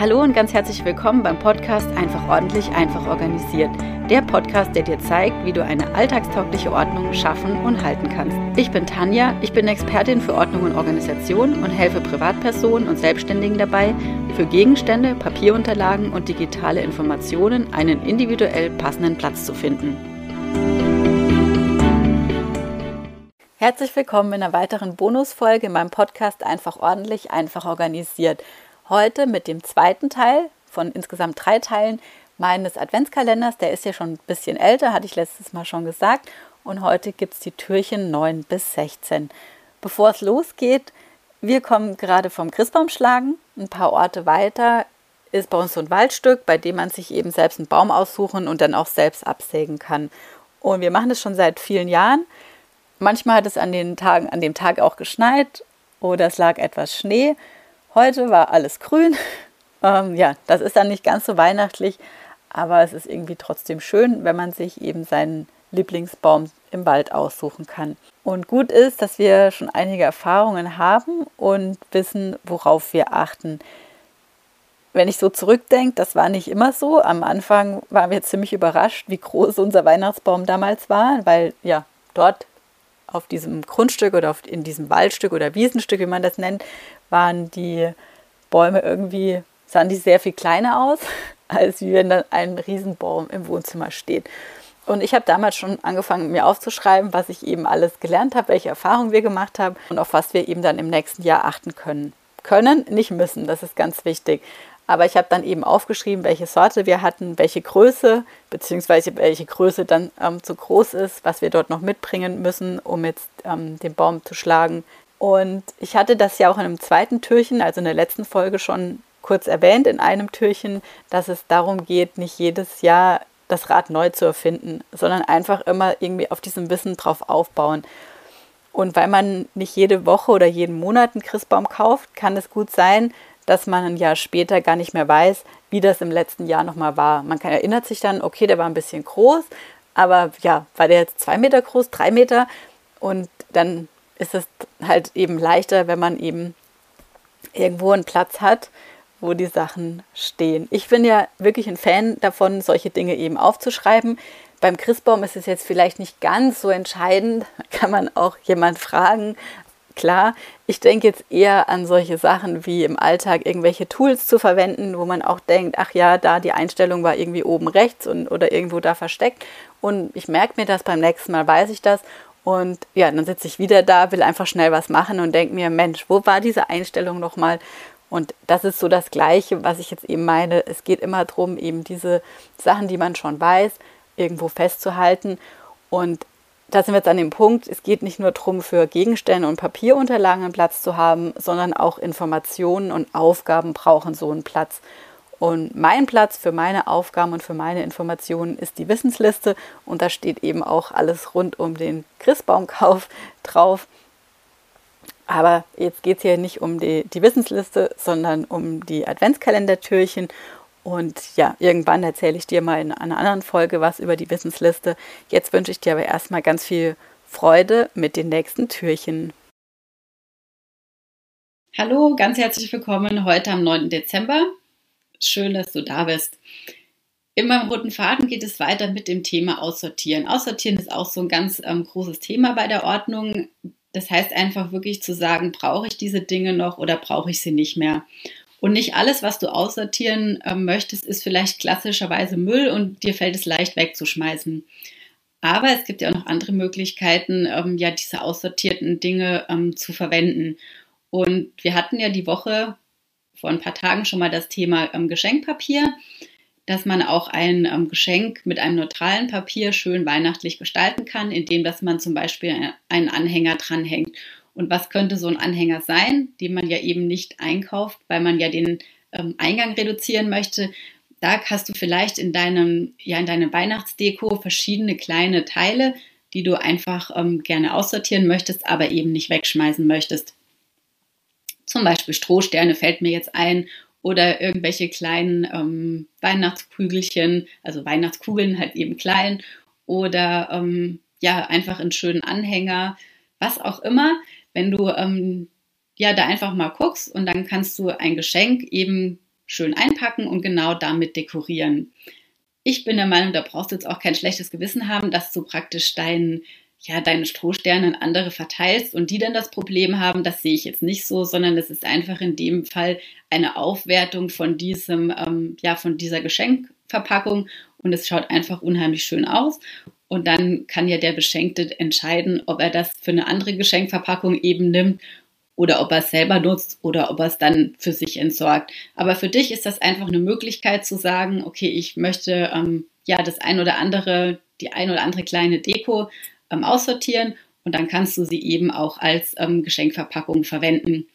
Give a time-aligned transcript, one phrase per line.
[0.00, 3.70] Hallo und ganz herzlich willkommen beim Podcast Einfach ordentlich, einfach organisiert.
[4.08, 8.36] Der Podcast, der dir zeigt, wie du eine alltagstaugliche Ordnung schaffen und halten kannst.
[8.56, 13.58] Ich bin Tanja, ich bin Expertin für Ordnung und Organisation und helfe Privatpersonen und Selbstständigen
[13.58, 13.92] dabei,
[14.36, 19.96] für Gegenstände, Papierunterlagen und digitale Informationen einen individuell passenden Platz zu finden.
[23.56, 28.44] Herzlich willkommen in einer weiteren Bonusfolge in meinem Podcast Einfach ordentlich, einfach organisiert
[28.88, 32.00] heute mit dem zweiten Teil von insgesamt drei Teilen
[32.38, 33.58] meines Adventskalenders.
[33.58, 36.28] Der ist ja schon ein bisschen älter, hatte ich letztes Mal schon gesagt.
[36.64, 39.30] Und heute gibt es die Türchen 9 bis 16.
[39.80, 40.92] Bevor es losgeht,
[41.40, 43.38] wir kommen gerade vom Christbaumschlagen.
[43.56, 44.86] Ein paar Orte weiter
[45.30, 48.48] ist bei uns so ein Waldstück, bei dem man sich eben selbst einen Baum aussuchen
[48.48, 50.10] und dann auch selbst absägen kann.
[50.60, 52.26] Und wir machen das schon seit vielen Jahren.
[52.98, 55.64] Manchmal hat es an den Tagen, an dem Tag auch geschneit
[56.00, 57.36] oder es lag etwas Schnee.
[57.98, 59.16] Heute war alles grün.
[59.80, 62.00] Ähm, ja, das ist dann nicht ganz so weihnachtlich,
[62.50, 67.64] aber es ist irgendwie trotzdem schön, wenn man sich eben seinen Lieblingsbaum im Wald aussuchen
[67.64, 67.96] kann.
[68.24, 73.60] Und gut ist, dass wir schon einige Erfahrungen haben und wissen, worauf wir achten.
[74.92, 77.00] Wenn ich so zurückdenke, das war nicht immer so.
[77.00, 82.46] Am Anfang waren wir ziemlich überrascht, wie groß unser Weihnachtsbaum damals war, weil ja, dort
[83.06, 86.64] auf diesem Grundstück oder in diesem Waldstück oder Wiesenstück, wie man das nennt,
[87.10, 87.90] waren die
[88.50, 90.98] Bäume irgendwie, sahen die sehr viel kleiner aus,
[91.48, 94.28] als wie wenn dann ein Riesenbaum im Wohnzimmer steht.
[94.86, 98.70] Und ich habe damals schon angefangen, mir aufzuschreiben, was ich eben alles gelernt habe, welche
[98.70, 102.14] Erfahrungen wir gemacht haben und auf was wir eben dann im nächsten Jahr achten können.
[102.42, 104.42] Können, nicht müssen, das ist ganz wichtig.
[104.86, 109.84] Aber ich habe dann eben aufgeschrieben, welche Sorte wir hatten, welche Größe, beziehungsweise welche Größe
[109.84, 113.94] dann ähm, zu groß ist, was wir dort noch mitbringen müssen, um jetzt ähm, den
[113.94, 114.84] Baum zu schlagen.
[115.18, 118.58] Und ich hatte das ja auch in einem zweiten Türchen, also in der letzten Folge
[118.58, 120.80] schon kurz erwähnt, in einem Türchen,
[121.10, 125.96] dass es darum geht, nicht jedes Jahr das Rad neu zu erfinden, sondern einfach immer
[126.00, 127.82] irgendwie auf diesem Wissen drauf aufbauen.
[128.72, 132.70] Und weil man nicht jede Woche oder jeden Monat einen Christbaum kauft, kann es gut
[132.70, 133.12] sein,
[133.46, 136.96] dass man ein Jahr später gar nicht mehr weiß, wie das im letzten Jahr nochmal
[136.96, 137.22] war.
[137.22, 139.44] Man kann, erinnert sich dann, okay, der war ein bisschen groß,
[139.94, 142.46] aber ja, war der jetzt zwei Meter groß, drei Meter?
[143.00, 144.46] Und dann ist es
[144.82, 146.54] halt eben leichter, wenn man eben
[147.52, 148.70] irgendwo einen Platz hat,
[149.20, 150.68] wo die Sachen stehen.
[150.70, 154.18] Ich bin ja wirklich ein Fan davon, solche Dinge eben aufzuschreiben.
[154.60, 159.36] Beim Christbaum ist es jetzt vielleicht nicht ganz so entscheidend, kann man auch jemand fragen,
[159.98, 160.34] klar.
[160.66, 165.04] Ich denke jetzt eher an solche Sachen wie im Alltag irgendwelche Tools zu verwenden, wo
[165.04, 168.80] man auch denkt, ach ja, da die Einstellung war irgendwie oben rechts und, oder irgendwo
[168.80, 169.44] da versteckt.
[169.80, 172.00] Und ich merke mir das beim nächsten Mal, weiß ich das.
[172.48, 175.68] Und ja, dann sitze ich wieder da, will einfach schnell was machen und denke mir,
[175.68, 177.58] Mensch, wo war diese Einstellung nochmal?
[178.08, 180.66] Und das ist so das Gleiche, was ich jetzt eben meine.
[180.66, 182.22] Es geht immer darum, eben diese
[182.56, 183.72] Sachen, die man schon weiß,
[184.16, 185.36] irgendwo festzuhalten.
[185.90, 186.24] Und
[186.68, 189.60] da sind wir jetzt an dem Punkt, es geht nicht nur darum, für Gegenstände und
[189.60, 194.80] Papierunterlagen einen Platz zu haben, sondern auch Informationen und Aufgaben brauchen so einen Platz.
[195.38, 199.54] Und mein Platz für meine Aufgaben und für meine Informationen ist die Wissensliste
[199.86, 203.08] und da steht eben auch alles rund um den Christbaumkauf
[203.44, 203.86] drauf.
[205.28, 210.28] Aber jetzt geht es hier nicht um die, die Wissensliste, sondern um die Adventskalendertürchen
[210.82, 214.96] und ja, irgendwann erzähle ich dir mal in einer anderen Folge was über die Wissensliste.
[215.28, 216.96] Jetzt wünsche ich dir aber erstmal ganz viel
[217.26, 219.34] Freude mit den nächsten Türchen.
[221.76, 223.90] Hallo, ganz herzlich willkommen heute am 9.
[223.90, 224.46] Dezember.
[225.20, 226.38] Schön, dass du da bist.
[227.34, 230.26] In meinem roten Faden geht es weiter mit dem Thema Aussortieren.
[230.26, 233.48] Aussortieren ist auch so ein ganz ähm, großes Thema bei der Ordnung.
[233.92, 237.52] Das heißt einfach wirklich zu sagen, brauche ich diese Dinge noch oder brauche ich sie
[237.52, 238.04] nicht mehr?
[238.60, 243.36] Und nicht alles, was du aussortieren äh, möchtest, ist vielleicht klassischerweise Müll und dir fällt
[243.36, 244.64] es leicht wegzuschmeißen.
[245.40, 249.92] Aber es gibt ja auch noch andere Möglichkeiten, ähm, ja, diese aussortierten Dinge ähm, zu
[249.92, 250.56] verwenden.
[251.10, 252.76] Und wir hatten ja die Woche
[253.40, 255.94] vor ein paar Tagen schon mal das Thema ähm, Geschenkpapier,
[256.66, 261.64] dass man auch ein ähm, Geschenk mit einem neutralen Papier schön weihnachtlich gestalten kann, indem
[261.64, 264.10] dass man zum Beispiel einen Anhänger dranhängt.
[264.54, 268.40] Und was könnte so ein Anhänger sein, den man ja eben nicht einkauft, weil man
[268.40, 268.80] ja den
[269.12, 270.70] ähm, Eingang reduzieren möchte?
[271.20, 275.94] Da hast du vielleicht in deinem, ja, in deinem Weihnachtsdeko verschiedene kleine Teile,
[276.34, 280.37] die du einfach ähm, gerne aussortieren möchtest, aber eben nicht wegschmeißen möchtest.
[281.68, 283.68] Zum Beispiel Strohsterne fällt mir jetzt ein
[284.02, 289.42] oder irgendwelche kleinen ähm, Weihnachtskügelchen, also Weihnachtskugeln halt eben klein
[289.86, 292.96] oder ähm, ja, einfach einen schönen Anhänger,
[293.38, 294.18] was auch immer
[294.58, 295.48] wenn du ähm,
[295.96, 300.42] ja da einfach mal guckst und dann kannst du ein Geschenk eben schön einpacken und
[300.42, 301.92] genau damit dekorieren.
[302.64, 305.42] Ich bin der Meinung, da brauchst du jetzt auch kein schlechtes Gewissen haben, dass du
[305.42, 306.42] praktisch deinen
[306.80, 310.64] ja, deine Strohsterne an andere verteilst und die dann das Problem haben, das sehe ich
[310.64, 312.98] jetzt nicht so, sondern es ist einfach in dem Fall
[313.30, 317.48] eine Aufwertung von diesem, ähm, ja, von dieser Geschenkverpackung
[317.78, 319.58] und es schaut einfach unheimlich schön aus.
[320.06, 324.70] Und dann kann ja der Beschenkte entscheiden, ob er das für eine andere Geschenkverpackung eben
[324.70, 325.02] nimmt
[325.54, 328.70] oder ob er es selber nutzt oder ob er es dann für sich entsorgt.
[328.94, 333.18] Aber für dich ist das einfach eine Möglichkeit zu sagen, okay, ich möchte ähm, ja
[333.22, 336.08] das ein oder andere, die ein oder andere kleine Deko
[336.50, 337.34] ähm, aussortieren
[337.64, 341.06] und dann kannst du sie eben auch als ähm, Geschenkverpackung verwenden.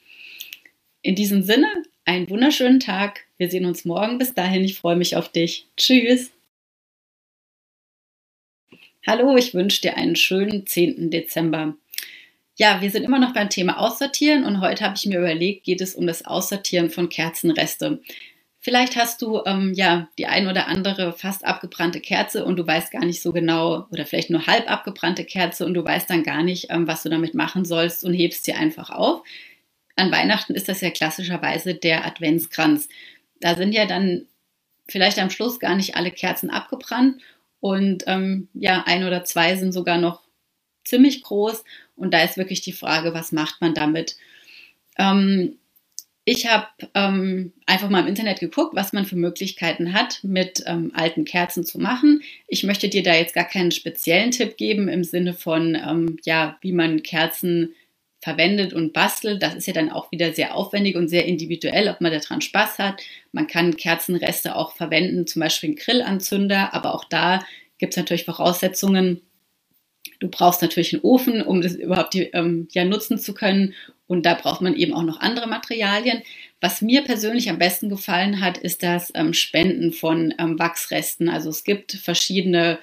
[1.01, 1.67] In diesem Sinne,
[2.05, 3.21] einen wunderschönen Tag.
[3.37, 4.17] Wir sehen uns morgen.
[4.17, 5.67] Bis dahin, ich freue mich auf dich.
[5.77, 6.31] Tschüss.
[9.05, 11.11] Hallo, ich wünsche dir einen schönen 10.
[11.11, 11.75] Dezember.
[12.55, 15.81] Ja, wir sind immer noch beim Thema Aussortieren und heute habe ich mir überlegt, geht
[15.81, 17.99] es um das Aussortieren von Kerzenreste.
[18.63, 22.91] Vielleicht hast du ähm, ja die ein oder andere fast abgebrannte Kerze und du weißt
[22.91, 26.43] gar nicht so genau oder vielleicht nur halb abgebrannte Kerze und du weißt dann gar
[26.43, 29.21] nicht, ähm, was du damit machen sollst und hebst sie einfach auf.
[29.97, 32.87] An Weihnachten ist das ja klassischerweise der Adventskranz.
[33.41, 34.27] Da sind ja dann
[34.87, 37.21] vielleicht am Schluss gar nicht alle Kerzen abgebrannt
[37.59, 40.21] und ähm, ja, ein oder zwei sind sogar noch
[40.85, 41.65] ziemlich groß
[41.97, 44.15] und da ist wirklich die Frage, was macht man damit?
[44.97, 45.57] Ähm,
[46.25, 50.91] ich habe ähm, einfach mal im Internet geguckt, was man für Möglichkeiten hat, mit ähm,
[50.95, 52.21] alten Kerzen zu machen.
[52.47, 56.57] Ich möchte dir da jetzt gar keinen speziellen Tipp geben im Sinne von, ähm, ja,
[56.61, 57.73] wie man Kerzen
[58.21, 59.43] verwendet und bastelt.
[59.43, 62.79] Das ist ja dann auch wieder sehr aufwendig und sehr individuell, ob man daran Spaß
[62.79, 63.01] hat.
[63.33, 67.43] Man kann Kerzenreste auch verwenden, zum Beispiel einen Grillanzünder, aber auch da
[67.79, 69.21] gibt es natürlich Voraussetzungen,
[70.23, 73.73] Du brauchst natürlich einen Ofen, um das überhaupt ähm, ja nutzen zu können.
[74.07, 76.21] Und da braucht man eben auch noch andere Materialien.
[76.61, 81.27] Was mir persönlich am besten gefallen hat, ist das ähm, Spenden von ähm, Wachsresten.
[81.27, 82.79] Also es gibt verschiedene,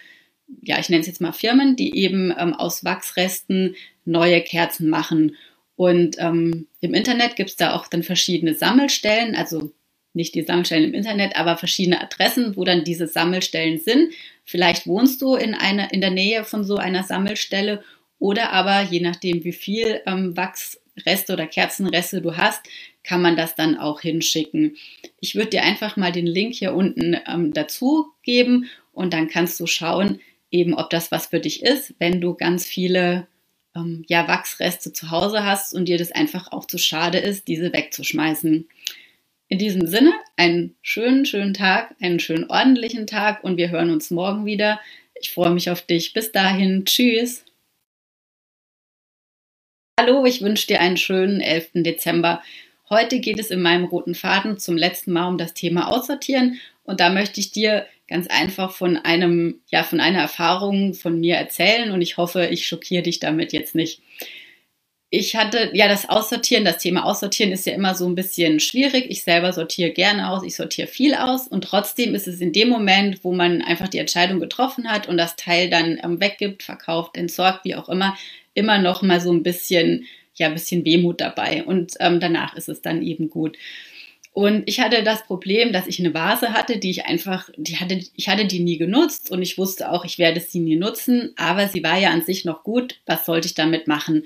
[0.61, 5.35] ja, ich nenne es jetzt mal Firmen, die eben ähm, aus Wachsresten neue Kerzen machen.
[5.77, 9.73] Und ähm, im Internet gibt es da auch dann verschiedene Sammelstellen, also
[10.13, 14.13] nicht die Sammelstellen im Internet, aber verschiedene Adressen, wo dann diese Sammelstellen sind.
[14.45, 17.83] Vielleicht wohnst du in, einer, in der Nähe von so einer Sammelstelle
[18.19, 22.61] oder aber je nachdem, wie viel ähm, Wachsreste oder Kerzenreste du hast,
[23.03, 24.77] kann man das dann auch hinschicken.
[25.21, 29.59] Ich würde dir einfach mal den Link hier unten ähm, dazu geben und dann kannst
[29.61, 30.21] du schauen,
[30.51, 33.27] eben ob das was für dich ist, wenn du ganz viele
[33.75, 37.73] ähm, ja, Wachsreste zu Hause hast und dir das einfach auch zu schade ist, diese
[37.73, 38.69] wegzuschmeißen.
[39.53, 44.13] In diesem Sinne, einen schönen, schönen Tag, einen schönen ordentlichen Tag und wir hören uns
[44.13, 44.81] morgen wieder.
[45.21, 46.13] Ich freue mich auf dich.
[46.13, 47.45] Bis dahin, tschüss.
[49.99, 51.71] Hallo, ich wünsche dir einen schönen 11.
[51.75, 52.41] Dezember.
[52.89, 57.01] Heute geht es in meinem roten Faden zum letzten Mal um das Thema Aussortieren und
[57.01, 61.91] da möchte ich dir ganz einfach von einem, ja, von einer Erfahrung von mir erzählen
[61.91, 64.01] und ich hoffe, ich schockiere dich damit jetzt nicht
[65.13, 69.07] ich hatte, ja, das Aussortieren, das Thema Aussortieren ist ja immer so ein bisschen schwierig.
[69.09, 72.69] Ich selber sortiere gerne aus, ich sortiere viel aus und trotzdem ist es in dem
[72.69, 77.17] Moment, wo man einfach die Entscheidung getroffen hat und das Teil dann ähm, weggibt, verkauft,
[77.17, 78.17] entsorgt, wie auch immer,
[78.55, 82.69] immer noch mal so ein bisschen, ja, ein bisschen Wehmut dabei und ähm, danach ist
[82.69, 83.59] es dann eben gut.
[84.33, 88.01] Und ich hatte das Problem, dass ich eine Vase hatte, die ich einfach, die hatte,
[88.15, 91.67] ich hatte die nie genutzt und ich wusste auch, ich werde sie nie nutzen, aber
[91.67, 93.01] sie war ja an sich noch gut.
[93.07, 94.23] Was sollte ich damit machen?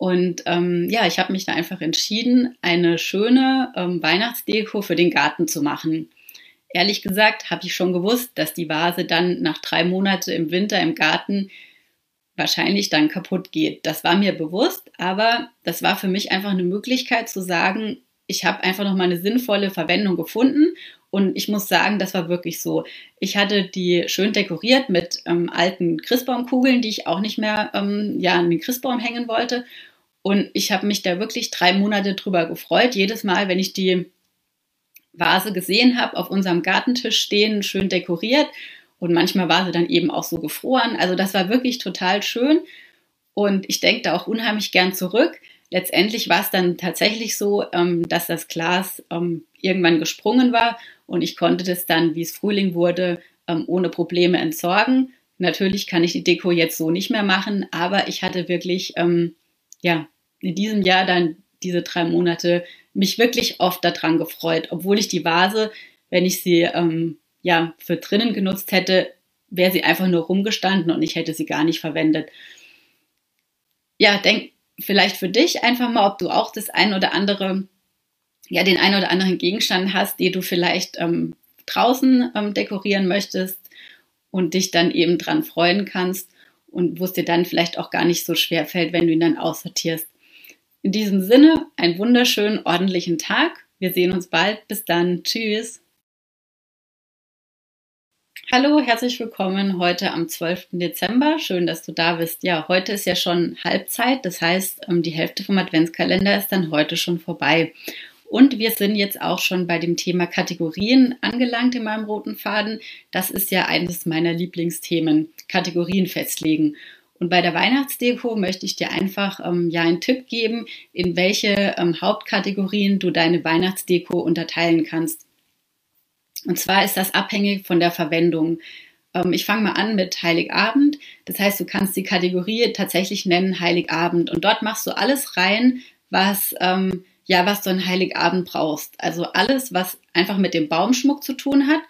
[0.00, 5.10] Und ähm, ja, ich habe mich da einfach entschieden, eine schöne ähm, Weihnachtsdeko für den
[5.10, 6.08] Garten zu machen.
[6.70, 10.80] Ehrlich gesagt habe ich schon gewusst, dass die Vase dann nach drei Monaten im Winter
[10.80, 11.50] im Garten
[12.34, 13.84] wahrscheinlich dann kaputt geht.
[13.84, 18.46] Das war mir bewusst, aber das war für mich einfach eine Möglichkeit zu sagen, ich
[18.46, 20.68] habe einfach noch mal eine sinnvolle Verwendung gefunden
[21.10, 22.84] und ich muss sagen, das war wirklich so.
[23.18, 28.18] Ich hatte die schön dekoriert mit ähm, alten Christbaumkugeln, die ich auch nicht mehr ähm,
[28.18, 29.66] ja, an den Christbaum hängen wollte.
[30.22, 32.94] Und ich habe mich da wirklich drei Monate drüber gefreut.
[32.94, 34.10] Jedes Mal, wenn ich die
[35.12, 38.46] Vase gesehen habe, auf unserem Gartentisch stehen, schön dekoriert.
[38.98, 40.96] Und manchmal war sie dann eben auch so gefroren.
[40.98, 42.60] Also das war wirklich total schön.
[43.34, 45.40] Und ich denke da auch unheimlich gern zurück.
[45.70, 51.22] Letztendlich war es dann tatsächlich so, ähm, dass das Glas ähm, irgendwann gesprungen war und
[51.22, 55.12] ich konnte das dann, wie es Frühling wurde, ähm, ohne Probleme entsorgen.
[55.38, 58.94] Natürlich kann ich die Deko jetzt so nicht mehr machen, aber ich hatte wirklich
[59.82, 60.08] ja,
[60.40, 65.24] in diesem Jahr dann diese drei Monate mich wirklich oft daran gefreut, obwohl ich die
[65.24, 65.70] Vase,
[66.08, 69.12] wenn ich sie ähm, ja für drinnen genutzt hätte,
[69.48, 72.30] wäre sie einfach nur rumgestanden und ich hätte sie gar nicht verwendet.
[73.98, 77.68] Ja, denk vielleicht für dich einfach mal, ob du auch das ein oder andere
[78.48, 83.60] ja den einen oder anderen Gegenstand hast, den du vielleicht ähm, draußen ähm, dekorieren möchtest
[84.30, 86.30] und dich dann eben dran freuen kannst
[86.70, 89.20] und wo es dir dann vielleicht auch gar nicht so schwer fällt, wenn du ihn
[89.20, 90.08] dann aussortierst.
[90.82, 93.66] In diesem Sinne, einen wunderschönen, ordentlichen Tag.
[93.78, 94.66] Wir sehen uns bald.
[94.68, 95.22] Bis dann.
[95.24, 95.82] Tschüss.
[98.52, 100.70] Hallo, herzlich willkommen heute am 12.
[100.72, 101.38] Dezember.
[101.38, 102.42] Schön, dass du da bist.
[102.42, 104.24] Ja, heute ist ja schon Halbzeit.
[104.24, 107.72] Das heißt, ähm, die Hälfte vom Adventskalender ist dann heute schon vorbei.
[108.30, 112.78] Und wir sind jetzt auch schon bei dem Thema Kategorien angelangt in meinem roten Faden.
[113.10, 116.76] Das ist ja eines meiner Lieblingsthemen, Kategorien festlegen.
[117.18, 121.74] Und bei der Weihnachtsdeko möchte ich dir einfach ähm, ja einen Tipp geben, in welche
[121.76, 125.26] ähm, Hauptkategorien du deine Weihnachtsdeko unterteilen kannst.
[126.46, 128.60] Und zwar ist das abhängig von der Verwendung.
[129.12, 131.00] Ähm, ich fange mal an mit Heiligabend.
[131.24, 134.30] Das heißt, du kannst die Kategorie tatsächlich nennen Heiligabend.
[134.30, 138.94] Und dort machst du alles rein, was, ähm, ja, was du an Heiligabend brauchst.
[138.98, 141.80] Also alles, was einfach mit dem Baumschmuck zu tun hat.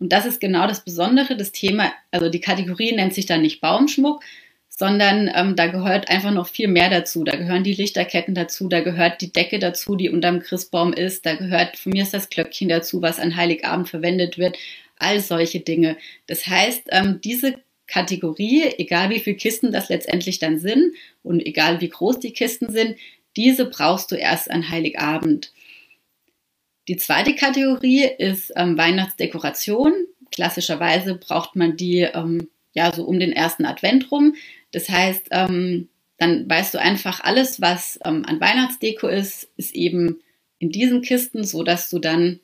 [0.00, 1.36] Und das ist genau das Besondere.
[1.36, 4.20] Das Thema, also die Kategorie nennt sich dann nicht Baumschmuck,
[4.68, 7.22] sondern ähm, da gehört einfach noch viel mehr dazu.
[7.22, 11.36] Da gehören die Lichterketten dazu, da gehört die Decke dazu, die unterm Christbaum ist, da
[11.36, 14.58] gehört von mir ist das Glöckchen dazu, was an Heiligabend verwendet wird,
[14.96, 15.98] all solche Dinge.
[16.26, 21.80] Das heißt, ähm, diese Kategorie, egal wie viele Kisten das letztendlich dann sind und egal
[21.80, 22.96] wie groß die Kisten sind,
[23.40, 25.50] diese brauchst du erst an Heiligabend.
[26.88, 29.94] Die zweite Kategorie ist ähm, Weihnachtsdekoration.
[30.30, 34.34] Klassischerweise braucht man die ähm, ja so um den ersten Advent rum.
[34.72, 40.20] Das heißt, ähm, dann weißt du einfach, alles, was ähm, an Weihnachtsdeko ist, ist eben
[40.58, 42.40] in diesen Kisten, so dass du dann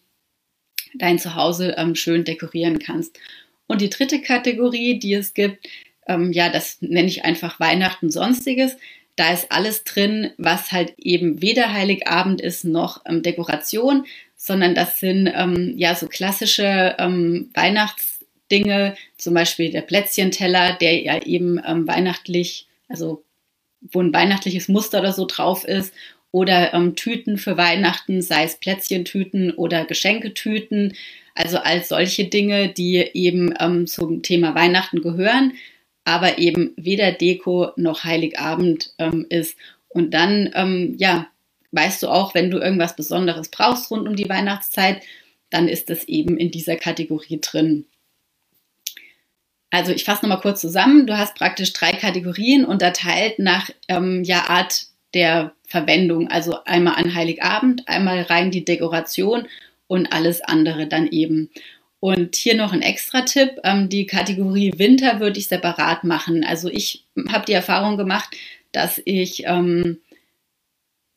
[0.95, 3.21] dein Zuhause ähm, schön dekorieren kannst.
[3.67, 5.69] Und die dritte Kategorie, die es gibt,
[6.07, 8.79] ähm, ja, das nenne ich einfach Weihnachten sonstiges.
[9.17, 14.05] Da ist alles drin, was halt eben weder Heiligabend ist noch ähm, Dekoration,
[14.37, 18.17] sondern das sind ähm, ja so klassische ähm, Weihnachts
[18.51, 23.25] Dinge, zum Beispiel der Plätzchenteller, der ja eben ähm, weihnachtlich, also
[23.81, 25.93] wo ein weihnachtliches Muster oder so drauf ist,
[26.33, 30.95] oder ähm, Tüten für Weihnachten, sei es Plätzchentüten oder Geschenketüten,
[31.35, 35.55] also als solche Dinge, die eben ähm, zum Thema Weihnachten gehören,
[36.07, 39.59] aber eben weder Deko noch Heiligabend ähm, ist.
[39.89, 41.27] Und dann, ähm, ja,
[41.73, 45.03] weißt du auch, wenn du irgendwas Besonderes brauchst rund um die Weihnachtszeit,
[45.51, 47.87] dann ist das eben in dieser Kategorie drin.
[49.71, 51.09] Also ich fasse nochmal kurz zusammen.
[51.09, 56.29] Du hast praktisch drei Kategorien unterteilt nach ähm, ja, Art der Verwendung.
[56.29, 59.49] Also einmal an Heiligabend, einmal rein die Dekoration
[59.89, 61.51] und alles andere dann eben.
[62.01, 63.59] Und hier noch ein extra Tipp.
[63.65, 66.45] Ähm, die Kategorie Winter würde ich separat machen.
[66.45, 68.37] Also ich habe die Erfahrung gemacht,
[68.73, 69.99] dass ich, ähm,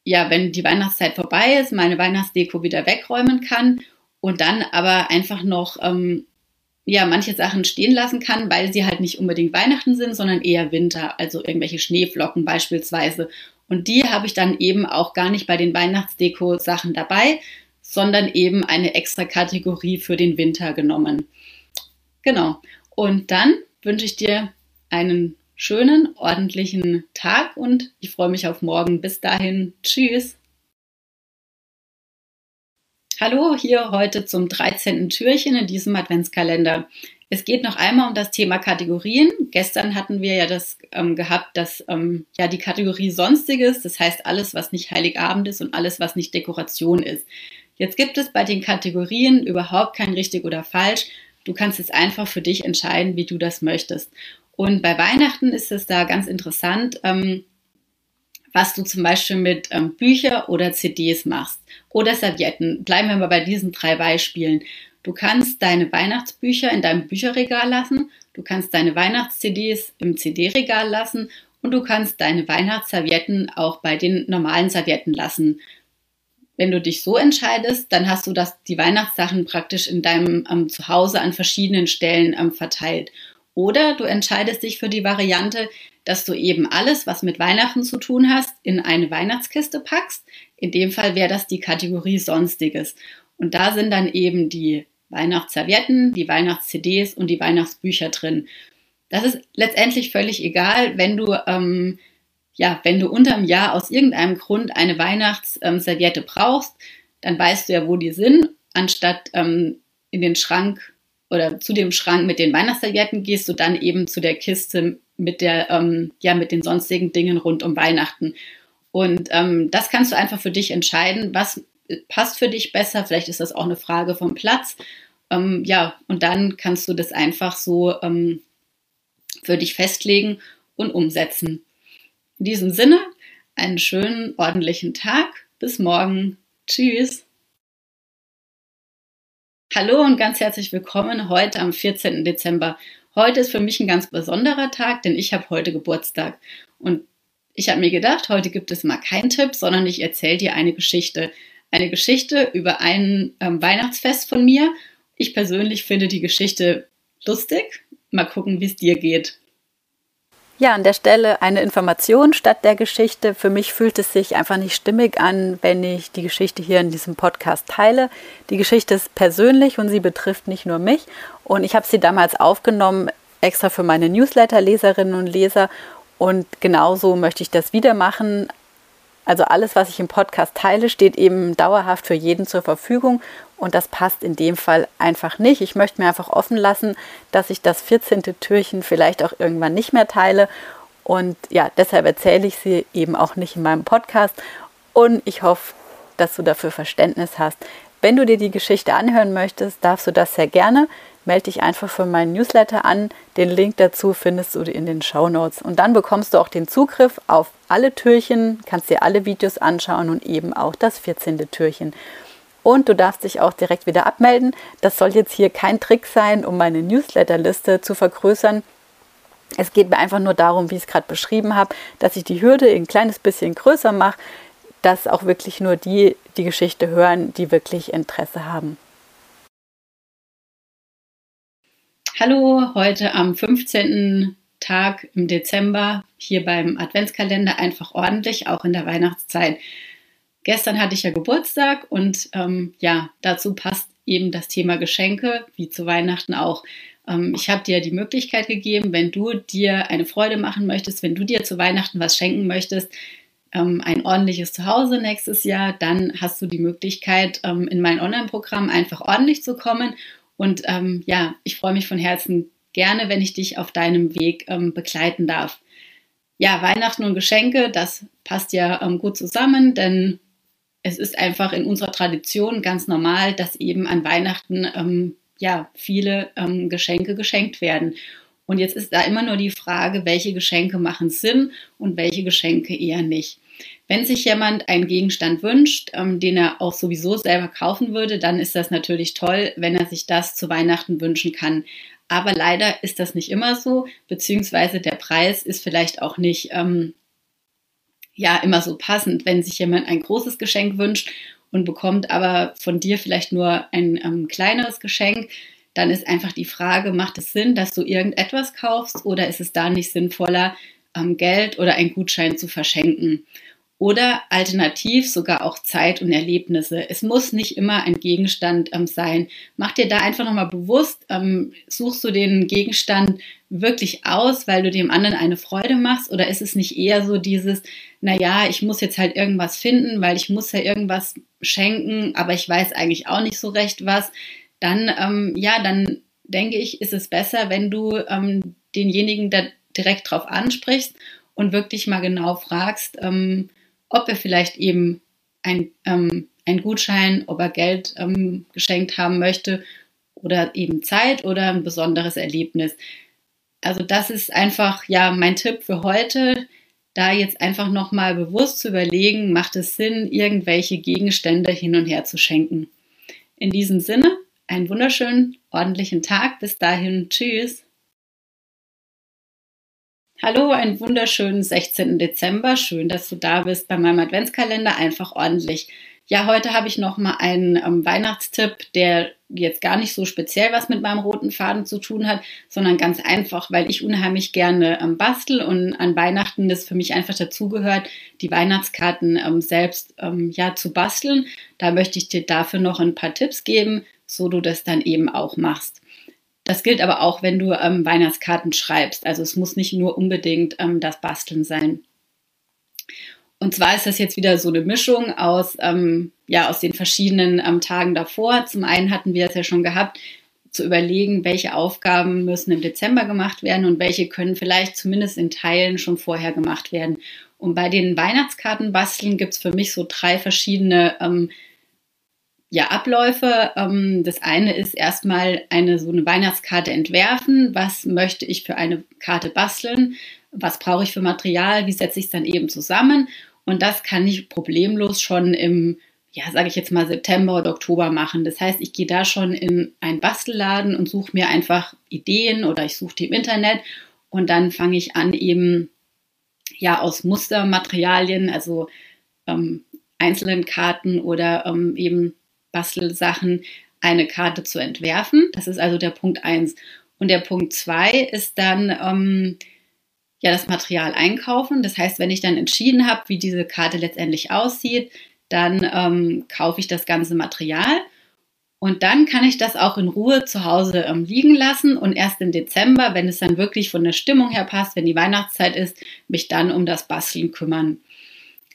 [0.04, 3.82] ja, wenn die Weihnachtszeit vorbei ist, meine Weihnachtsdeko wieder wegräumen kann
[4.22, 6.26] und dann aber einfach noch ähm,
[6.86, 10.72] ja manche Sachen stehen lassen kann, weil sie halt nicht unbedingt Weihnachten sind, sondern eher
[10.72, 13.30] Winter, also irgendwelche Schneeflocken beispielsweise.
[13.68, 17.40] Und die habe ich dann eben auch gar nicht bei den Weihnachtsdeko-Sachen dabei,
[17.90, 21.28] sondern eben eine extra Kategorie für den Winter genommen.
[22.22, 22.62] Genau.
[22.92, 24.54] Und dann wünsche ich dir
[24.92, 29.02] einen schönen, ordentlichen Tag und ich freue mich auf morgen.
[29.02, 29.74] Bis dahin.
[29.82, 30.38] Tschüss.
[33.20, 35.10] Hallo, hier heute zum 13.
[35.10, 36.88] Türchen in diesem Adventskalender.
[37.32, 39.32] Es geht noch einmal um das Thema Kategorien.
[39.50, 44.28] Gestern hatten wir ja das ähm, gehabt, dass ähm, ja die Kategorie Sonstiges, das heißt
[44.28, 47.26] alles, was nicht Heiligabend ist und alles, was nicht Dekoration ist.
[47.80, 51.06] Jetzt gibt es bei den Kategorien überhaupt kein richtig oder falsch.
[51.46, 54.12] Du kannst es einfach für dich entscheiden, wie du das möchtest.
[54.56, 57.00] Und bei Weihnachten ist es da ganz interessant.
[57.04, 57.46] Ähm,
[58.54, 61.60] was du zum Beispiel mit ähm, Bücher oder CDs machst
[61.90, 62.84] oder Servietten.
[62.84, 64.64] Bleiben wir mal bei diesen drei Beispielen.
[65.04, 71.30] Du kannst deine Weihnachtsbücher in deinem Bücherregal lassen, du kannst deine Weihnachts-CDs im CD-Regal lassen
[71.62, 75.62] und du kannst deine Weihnachtsservietten auch bei den normalen Servietten lassen.
[76.60, 80.68] Wenn du dich so entscheidest, dann hast du das, die Weihnachtssachen praktisch in deinem ähm,
[80.68, 83.14] Zuhause an verschiedenen Stellen ähm, verteilt.
[83.54, 85.70] Oder du entscheidest dich für die Variante,
[86.04, 90.26] dass du eben alles, was mit Weihnachten zu tun hast, in eine Weihnachtskiste packst.
[90.58, 92.96] In dem Fall wäre das die Kategorie Sonstiges.
[93.38, 98.50] Und da sind dann eben die Weihnachtsservietten, die Weihnachts-CDs und die Weihnachtsbücher drin.
[99.08, 102.00] Das ist letztendlich völlig egal, wenn du, ähm,
[102.60, 106.76] ja, wenn du unterm Jahr aus irgendeinem Grund eine Weihnachtsserviette brauchst,
[107.22, 109.78] dann weißt du ja, wo die sind, anstatt ähm,
[110.12, 110.94] in den Schrank
[111.30, 115.40] oder zu dem Schrank mit den Weihnachtsservietten gehst du dann eben zu der Kiste mit
[115.40, 118.36] der, ähm, ja, mit den sonstigen Dingen rund um Weihnachten.
[118.92, 121.64] Und ähm, das kannst du einfach für dich entscheiden, was
[122.10, 124.76] passt für dich besser, vielleicht ist das auch eine Frage vom Platz.
[125.30, 128.42] Ähm, ja, und dann kannst du das einfach so ähm,
[129.44, 130.40] für dich festlegen
[130.76, 131.64] und umsetzen.
[132.40, 133.02] In diesem Sinne,
[133.56, 135.28] einen schönen, ordentlichen Tag.
[135.60, 136.38] Bis morgen.
[136.68, 137.26] Tschüss.
[139.76, 142.24] Hallo und ganz herzlich willkommen heute am 14.
[142.24, 142.78] Dezember.
[143.14, 146.40] Heute ist für mich ein ganz besonderer Tag, denn ich habe heute Geburtstag.
[146.80, 147.02] Und
[147.56, 150.72] ich habe mir gedacht, heute gibt es mal keinen Tipp, sondern ich erzähle dir eine
[150.72, 151.34] Geschichte.
[151.72, 154.74] Eine Geschichte über ein ähm, Weihnachtsfest von mir.
[155.18, 156.88] Ich persönlich finde die Geschichte
[157.26, 157.84] lustig.
[158.12, 159.39] Mal gucken, wie es dir geht.
[160.62, 163.34] Ja, an der Stelle eine Information statt der Geschichte.
[163.34, 166.92] Für mich fühlt es sich einfach nicht stimmig an, wenn ich die Geschichte hier in
[166.92, 168.10] diesem Podcast teile.
[168.50, 171.06] Die Geschichte ist persönlich und sie betrifft nicht nur mich.
[171.46, 175.70] Und ich habe sie damals aufgenommen, extra für meine Newsletter-Leserinnen und Leser.
[176.18, 178.50] Und genauso möchte ich das wieder machen.
[179.24, 183.22] Also alles, was ich im Podcast teile, steht eben dauerhaft für jeden zur Verfügung
[183.60, 185.62] und das passt in dem Fall einfach nicht.
[185.62, 186.96] Ich möchte mir einfach offen lassen,
[187.32, 188.24] dass ich das 14.
[188.40, 190.48] Türchen vielleicht auch irgendwann nicht mehr teile.
[191.04, 194.34] Und ja, deshalb erzähle ich sie eben auch nicht in meinem Podcast.
[194.94, 195.74] Und ich hoffe,
[196.18, 197.58] dass du dafür Verständnis hast.
[198.02, 200.88] Wenn du dir die Geschichte anhören möchtest, darfst du das sehr gerne.
[201.26, 203.10] Melde dich einfach für meinen Newsletter an.
[203.36, 205.62] Den Link dazu findest du in den Show Notes.
[205.62, 210.10] Und dann bekommst du auch den Zugriff auf alle Türchen, kannst dir alle Videos anschauen
[210.10, 211.52] und eben auch das 14.
[211.52, 211.94] Türchen.
[212.64, 214.56] Und du darfst dich auch direkt wieder abmelden.
[214.82, 218.64] Das soll jetzt hier kein Trick sein, um meine Newsletterliste zu vergrößern.
[219.58, 222.42] Es geht mir einfach nur darum, wie ich es gerade beschrieben habe, dass ich die
[222.42, 224.20] Hürde ein kleines bisschen größer mache,
[224.82, 228.78] dass auch wirklich nur die die Geschichte hören, die wirklich Interesse haben.
[232.20, 234.36] Hallo, heute am 15.
[234.60, 239.58] Tag im Dezember hier beim Adventskalender einfach ordentlich, auch in der Weihnachtszeit.
[240.44, 245.70] Gestern hatte ich ja Geburtstag und ähm, ja, dazu passt eben das Thema Geschenke, wie
[245.70, 246.64] zu Weihnachten auch.
[247.08, 251.16] Ähm, ich habe dir die Möglichkeit gegeben, wenn du dir eine Freude machen möchtest, wenn
[251.16, 252.92] du dir zu Weihnachten was schenken möchtest,
[253.52, 258.70] ähm, ein ordentliches Zuhause nächstes Jahr, dann hast du die Möglichkeit, ähm, in mein Online-Programm
[258.70, 259.96] einfach ordentlich zu kommen.
[260.38, 264.46] Und ähm, ja, ich freue mich von Herzen gerne, wenn ich dich auf deinem Weg
[264.48, 265.60] ähm, begleiten darf.
[266.38, 270.20] Ja, Weihnachten und Geschenke, das passt ja gut zusammen, denn
[270.84, 276.30] es ist einfach in unserer Tradition ganz normal, dass eben an Weihnachten ähm, ja viele
[276.36, 277.96] ähm, Geschenke geschenkt werden.
[278.46, 282.76] Und jetzt ist da immer nur die Frage, welche Geschenke machen Sinn und welche Geschenke
[282.76, 283.40] eher nicht.
[283.88, 288.40] Wenn sich jemand einen Gegenstand wünscht, ähm, den er auch sowieso selber kaufen würde, dann
[288.40, 291.66] ist das natürlich toll, wenn er sich das zu Weihnachten wünschen kann.
[292.08, 296.96] Aber leider ist das nicht immer so, beziehungsweise der Preis ist vielleicht auch nicht ähm,
[298.20, 301.10] ja immer so passend, wenn sich jemand ein großes Geschenk wünscht
[301.52, 305.30] und bekommt aber von dir vielleicht nur ein ähm, kleineres Geschenk,
[305.74, 309.54] dann ist einfach die Frage, macht es Sinn, dass du irgendetwas kaufst oder ist es
[309.54, 310.58] da nicht sinnvoller,
[310.98, 313.26] ähm, Geld oder einen Gutschein zu verschenken?
[313.80, 316.90] Oder alternativ sogar auch Zeit und Erlebnisse.
[316.90, 319.30] Es muss nicht immer ein Gegenstand ähm, sein.
[319.56, 324.70] Mach dir da einfach nochmal bewusst, ähm, suchst du den Gegenstand wirklich aus, weil du
[324.70, 327.64] dem anderen eine Freude machst oder ist es nicht eher so dieses,
[328.02, 332.48] naja, ich muss jetzt halt irgendwas finden, weil ich muss ja irgendwas schenken, aber ich
[332.48, 334.12] weiß eigentlich auch nicht so recht was.
[334.60, 339.44] Dann, ähm, ja, dann denke ich, ist es besser, wenn du ähm, denjenigen da
[339.78, 340.96] direkt drauf ansprichst
[341.34, 343.50] und wirklich mal genau fragst, ähm,
[343.90, 345.02] ob er vielleicht eben
[345.44, 349.64] ein, ähm, ein Gutschein, ob er Geld ähm, geschenkt haben möchte
[350.16, 352.76] oder eben Zeit oder ein besonderes Erlebnis.
[353.62, 356.48] Also das ist einfach ja mein Tipp für heute,
[356.94, 362.04] da jetzt einfach nochmal bewusst zu überlegen, macht es Sinn, irgendwelche Gegenstände hin und her
[362.04, 362.70] zu schenken.
[363.38, 366.40] In diesem Sinne, einen wunderschönen, ordentlichen Tag.
[366.40, 367.64] Bis dahin, tschüss.
[370.22, 371.98] Hallo, einen wunderschönen 16.
[371.98, 372.58] Dezember.
[372.58, 374.76] Schön, dass du da bist bei meinem Adventskalender.
[374.76, 375.70] Einfach ordentlich.
[376.08, 380.52] Ja, heute habe ich noch mal einen ähm, Weihnachtstipp, der jetzt gar nicht so speziell
[380.52, 384.82] was mit meinem roten Faden zu tun hat, sondern ganz einfach, weil ich unheimlich gerne
[384.82, 387.88] ähm, bastel und an Weihnachten das für mich einfach dazugehört,
[388.20, 391.28] die Weihnachtskarten ähm, selbst ähm, ja zu basteln.
[391.60, 395.08] Da möchte ich dir dafür noch ein paar Tipps geben, so du das dann eben
[395.08, 395.80] auch machst.
[396.50, 399.06] Das gilt aber auch, wenn du ähm, Weihnachtskarten schreibst.
[399.06, 401.82] Also es muss nicht nur unbedingt ähm, das Basteln sein.
[403.38, 407.40] Und zwar ist das jetzt wieder so eine Mischung aus, ähm, ja, aus den verschiedenen
[407.40, 408.48] ähm, Tagen davor.
[408.48, 410.00] Zum einen hatten wir es ja schon gehabt,
[410.50, 415.30] zu überlegen, welche Aufgaben müssen im Dezember gemacht werden und welche können vielleicht zumindest in
[415.30, 416.98] Teilen schon vorher gemacht werden.
[417.38, 421.30] Und bei den Weihnachtskarten basteln gibt es für mich so drei verschiedene ähm,
[422.50, 423.52] ja, Abläufe.
[423.56, 427.54] Ähm, das eine ist erstmal eine so eine Weihnachtskarte entwerfen.
[427.54, 429.96] Was möchte ich für eine Karte basteln?
[430.32, 431.68] Was brauche ich für Material?
[431.68, 433.08] Wie setze ich es dann eben zusammen?
[433.46, 435.80] Und das kann ich problemlos schon im,
[436.12, 438.24] ja, sage ich jetzt mal September oder Oktober machen.
[438.24, 442.66] Das heißt, ich gehe da schon in einen Bastelladen und suche mir einfach Ideen oder
[442.66, 443.62] ich suche die im Internet
[444.10, 445.70] und dann fange ich an eben
[446.58, 448.68] ja aus Mustermaterialien, also
[449.28, 449.66] ähm,
[450.00, 452.16] einzelnen Karten oder ähm, eben
[452.52, 453.44] Bastelsachen
[453.82, 455.30] eine Karte zu entwerfen.
[455.34, 456.56] Das ist also der Punkt 1.
[456.98, 459.38] Und der Punkt 2 ist dann ähm,
[460.22, 461.64] ja das Material einkaufen.
[461.64, 464.92] Das heißt, wenn ich dann entschieden habe, wie diese Karte letztendlich aussieht,
[465.30, 467.82] dann ähm, kaufe ich das ganze Material
[468.60, 472.20] und dann kann ich das auch in Ruhe zu Hause ähm, liegen lassen und erst
[472.20, 475.82] im Dezember, wenn es dann wirklich von der Stimmung her passt, wenn die Weihnachtszeit ist,
[476.10, 477.80] mich dann um das Basteln kümmern.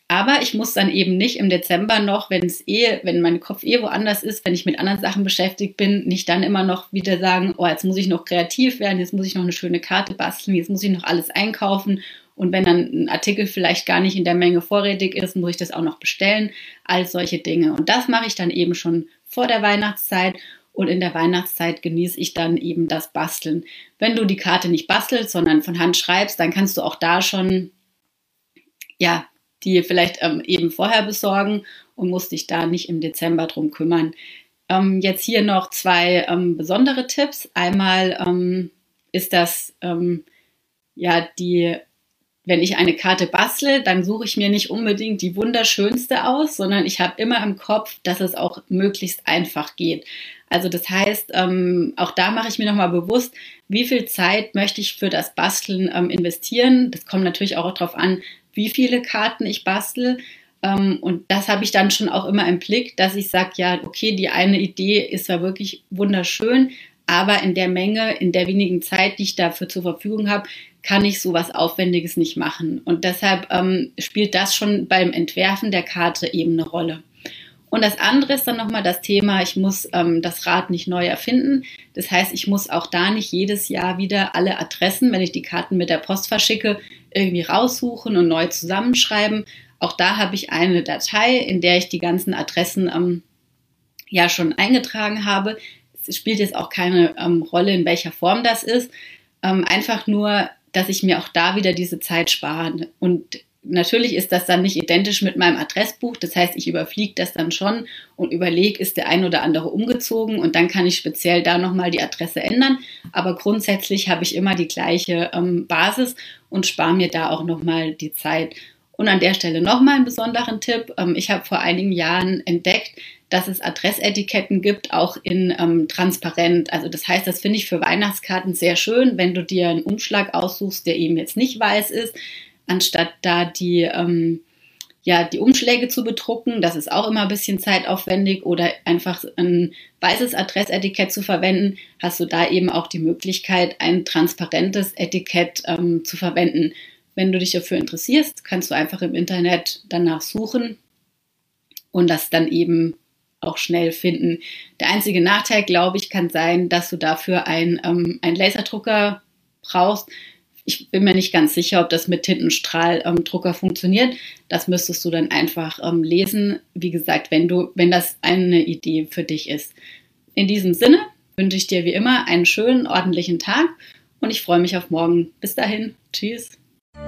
[0.07, 3.65] Aber ich muss dann eben nicht im Dezember noch, wenn es eh, wenn mein Kopf
[3.65, 7.19] eh woanders ist, wenn ich mit anderen Sachen beschäftigt bin, nicht dann immer noch wieder
[7.19, 10.15] sagen, oh, jetzt muss ich noch kreativ werden, jetzt muss ich noch eine schöne Karte
[10.15, 12.03] basteln, jetzt muss ich noch alles einkaufen.
[12.37, 15.57] Und wenn dann ein Artikel vielleicht gar nicht in der Menge vorrätig ist, muss ich
[15.57, 16.51] das auch noch bestellen.
[16.85, 17.73] All solche Dinge.
[17.73, 20.35] Und das mache ich dann eben schon vor der Weihnachtszeit
[20.73, 23.65] und in der Weihnachtszeit genieße ich dann eben das Basteln.
[23.99, 27.23] Wenn du die Karte nicht bastelst, sondern von Hand schreibst, dann kannst du auch da
[27.23, 27.71] schon
[28.99, 29.27] ja
[29.65, 31.65] die vielleicht ähm, eben vorher besorgen
[31.97, 34.15] und musst dich da nicht im Dezember drum kümmern.
[34.69, 37.51] Ähm, jetzt hier noch zwei ähm, besondere Tipps.
[37.55, 38.71] Einmal ähm,
[39.13, 40.25] ist das ähm,
[40.95, 41.77] ja die
[42.47, 46.85] wenn ich eine Karte bastle, dann suche ich mir nicht unbedingt die wunderschönste aus, sondern
[46.85, 50.05] ich habe immer im Kopf, dass es auch möglichst einfach geht.
[50.51, 53.35] Also das heißt, ähm, auch da mache ich mir nochmal bewusst,
[53.69, 56.91] wie viel Zeit möchte ich für das Basteln ähm, investieren.
[56.91, 58.23] Das kommt natürlich auch darauf an,
[58.55, 60.19] wie viele Karten ich bastel.
[60.63, 63.81] Ähm, und das habe ich dann schon auch immer im Blick, dass ich sage, ja,
[63.85, 66.71] okay, die eine Idee ist ja wirklich wunderschön,
[67.07, 70.49] aber in der Menge, in der wenigen Zeit, die ich dafür zur Verfügung habe,
[70.83, 72.81] kann ich sowas Aufwendiges nicht machen.
[72.85, 77.03] Und deshalb ähm, spielt das schon beim Entwerfen der Karte eben eine Rolle.
[77.75, 81.07] Und das andere ist dann nochmal das Thema, ich muss ähm, das Rad nicht neu
[81.07, 81.65] erfinden.
[81.95, 85.43] Das heißt, ich muss auch da nicht jedes Jahr wieder alle Adressen, wenn ich die
[85.43, 86.79] Karten mit der Post verschicke,
[87.15, 89.45] irgendwie raussuchen und neu zusammenschreiben.
[89.79, 93.23] Auch da habe ich eine Datei, in der ich die ganzen Adressen ähm,
[94.09, 95.57] ja schon eingetragen habe
[96.07, 98.91] es spielt jetzt auch keine ähm, Rolle, in welcher Form das ist.
[99.43, 102.89] Ähm, einfach nur, dass ich mir auch da wieder diese Zeit spare.
[102.99, 106.17] Und natürlich ist das dann nicht identisch mit meinem Adressbuch.
[106.17, 110.39] Das heißt, ich überfliege das dann schon und überlege, ist der ein oder andere umgezogen
[110.39, 112.79] und dann kann ich speziell da nochmal die Adresse ändern.
[113.13, 116.15] Aber grundsätzlich habe ich immer die gleiche ähm, Basis
[116.51, 118.55] und spare mir da auch nochmal die Zeit.
[118.97, 120.93] Und an der Stelle nochmal einen besonderen Tipp.
[120.99, 122.93] Ähm, ich habe vor einigen Jahren entdeckt,
[123.29, 126.73] dass es Adressetiketten gibt, auch in ähm, transparent.
[126.73, 130.35] Also das heißt, das finde ich für Weihnachtskarten sehr schön, wenn du dir einen Umschlag
[130.35, 132.15] aussuchst, der eben jetzt nicht weiß ist,
[132.67, 134.41] anstatt da die, ähm,
[135.03, 136.63] ja, die Umschläge zu bedrucken.
[136.63, 142.21] Das ist auch immer ein bisschen zeitaufwendig oder einfach ein weißes Adressetikett zu verwenden, hast
[142.21, 146.73] du da eben auch die Möglichkeit, ein transparentes Etikett ähm, zu verwenden.
[147.15, 150.79] Wenn du dich dafür interessierst, kannst du einfach im Internet danach suchen
[151.93, 152.95] und das dann eben
[153.41, 154.41] auch schnell finden.
[154.81, 159.23] Der einzige Nachteil, glaube ich, kann sein, dass du dafür ein, ähm, einen Laserdrucker
[159.63, 160.09] brauchst.
[160.67, 164.15] Ich bin mir nicht ganz sicher, ob das mit Tintenstrahldrucker ähm, funktioniert.
[164.49, 166.61] Das müsstest du dann einfach ähm, lesen.
[166.73, 169.75] Wie gesagt, wenn du, wenn das eine Idee für dich ist.
[170.35, 170.99] In diesem Sinne
[171.37, 173.69] wünsche ich dir wie immer einen schönen, ordentlichen Tag
[174.21, 175.33] und ich freue mich auf morgen.
[175.41, 175.95] Bis dahin.
[176.13, 176.51] Tschüss.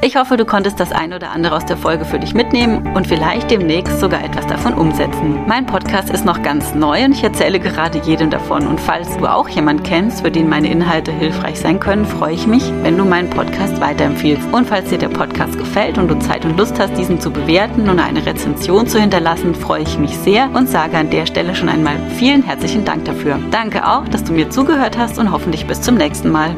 [0.07, 3.09] Ich hoffe, du konntest das ein oder andere aus der Folge für dich mitnehmen und
[3.09, 5.41] vielleicht demnächst sogar etwas davon umsetzen.
[5.49, 8.69] Mein Podcast ist noch ganz neu und ich erzähle gerade jedem davon.
[8.69, 12.47] Und falls du auch jemanden kennst, für den meine Inhalte hilfreich sein können, freue ich
[12.47, 14.47] mich, wenn du meinen Podcast weiterempfiehlst.
[14.53, 17.89] Und falls dir der Podcast gefällt und du Zeit und Lust hast, diesen zu bewerten
[17.89, 21.69] und eine Rezension zu hinterlassen, freue ich mich sehr und sage an der Stelle schon
[21.69, 23.41] einmal vielen herzlichen Dank dafür.
[23.51, 26.55] Danke auch, dass du mir zugehört hast und hoffentlich bis zum nächsten Mal.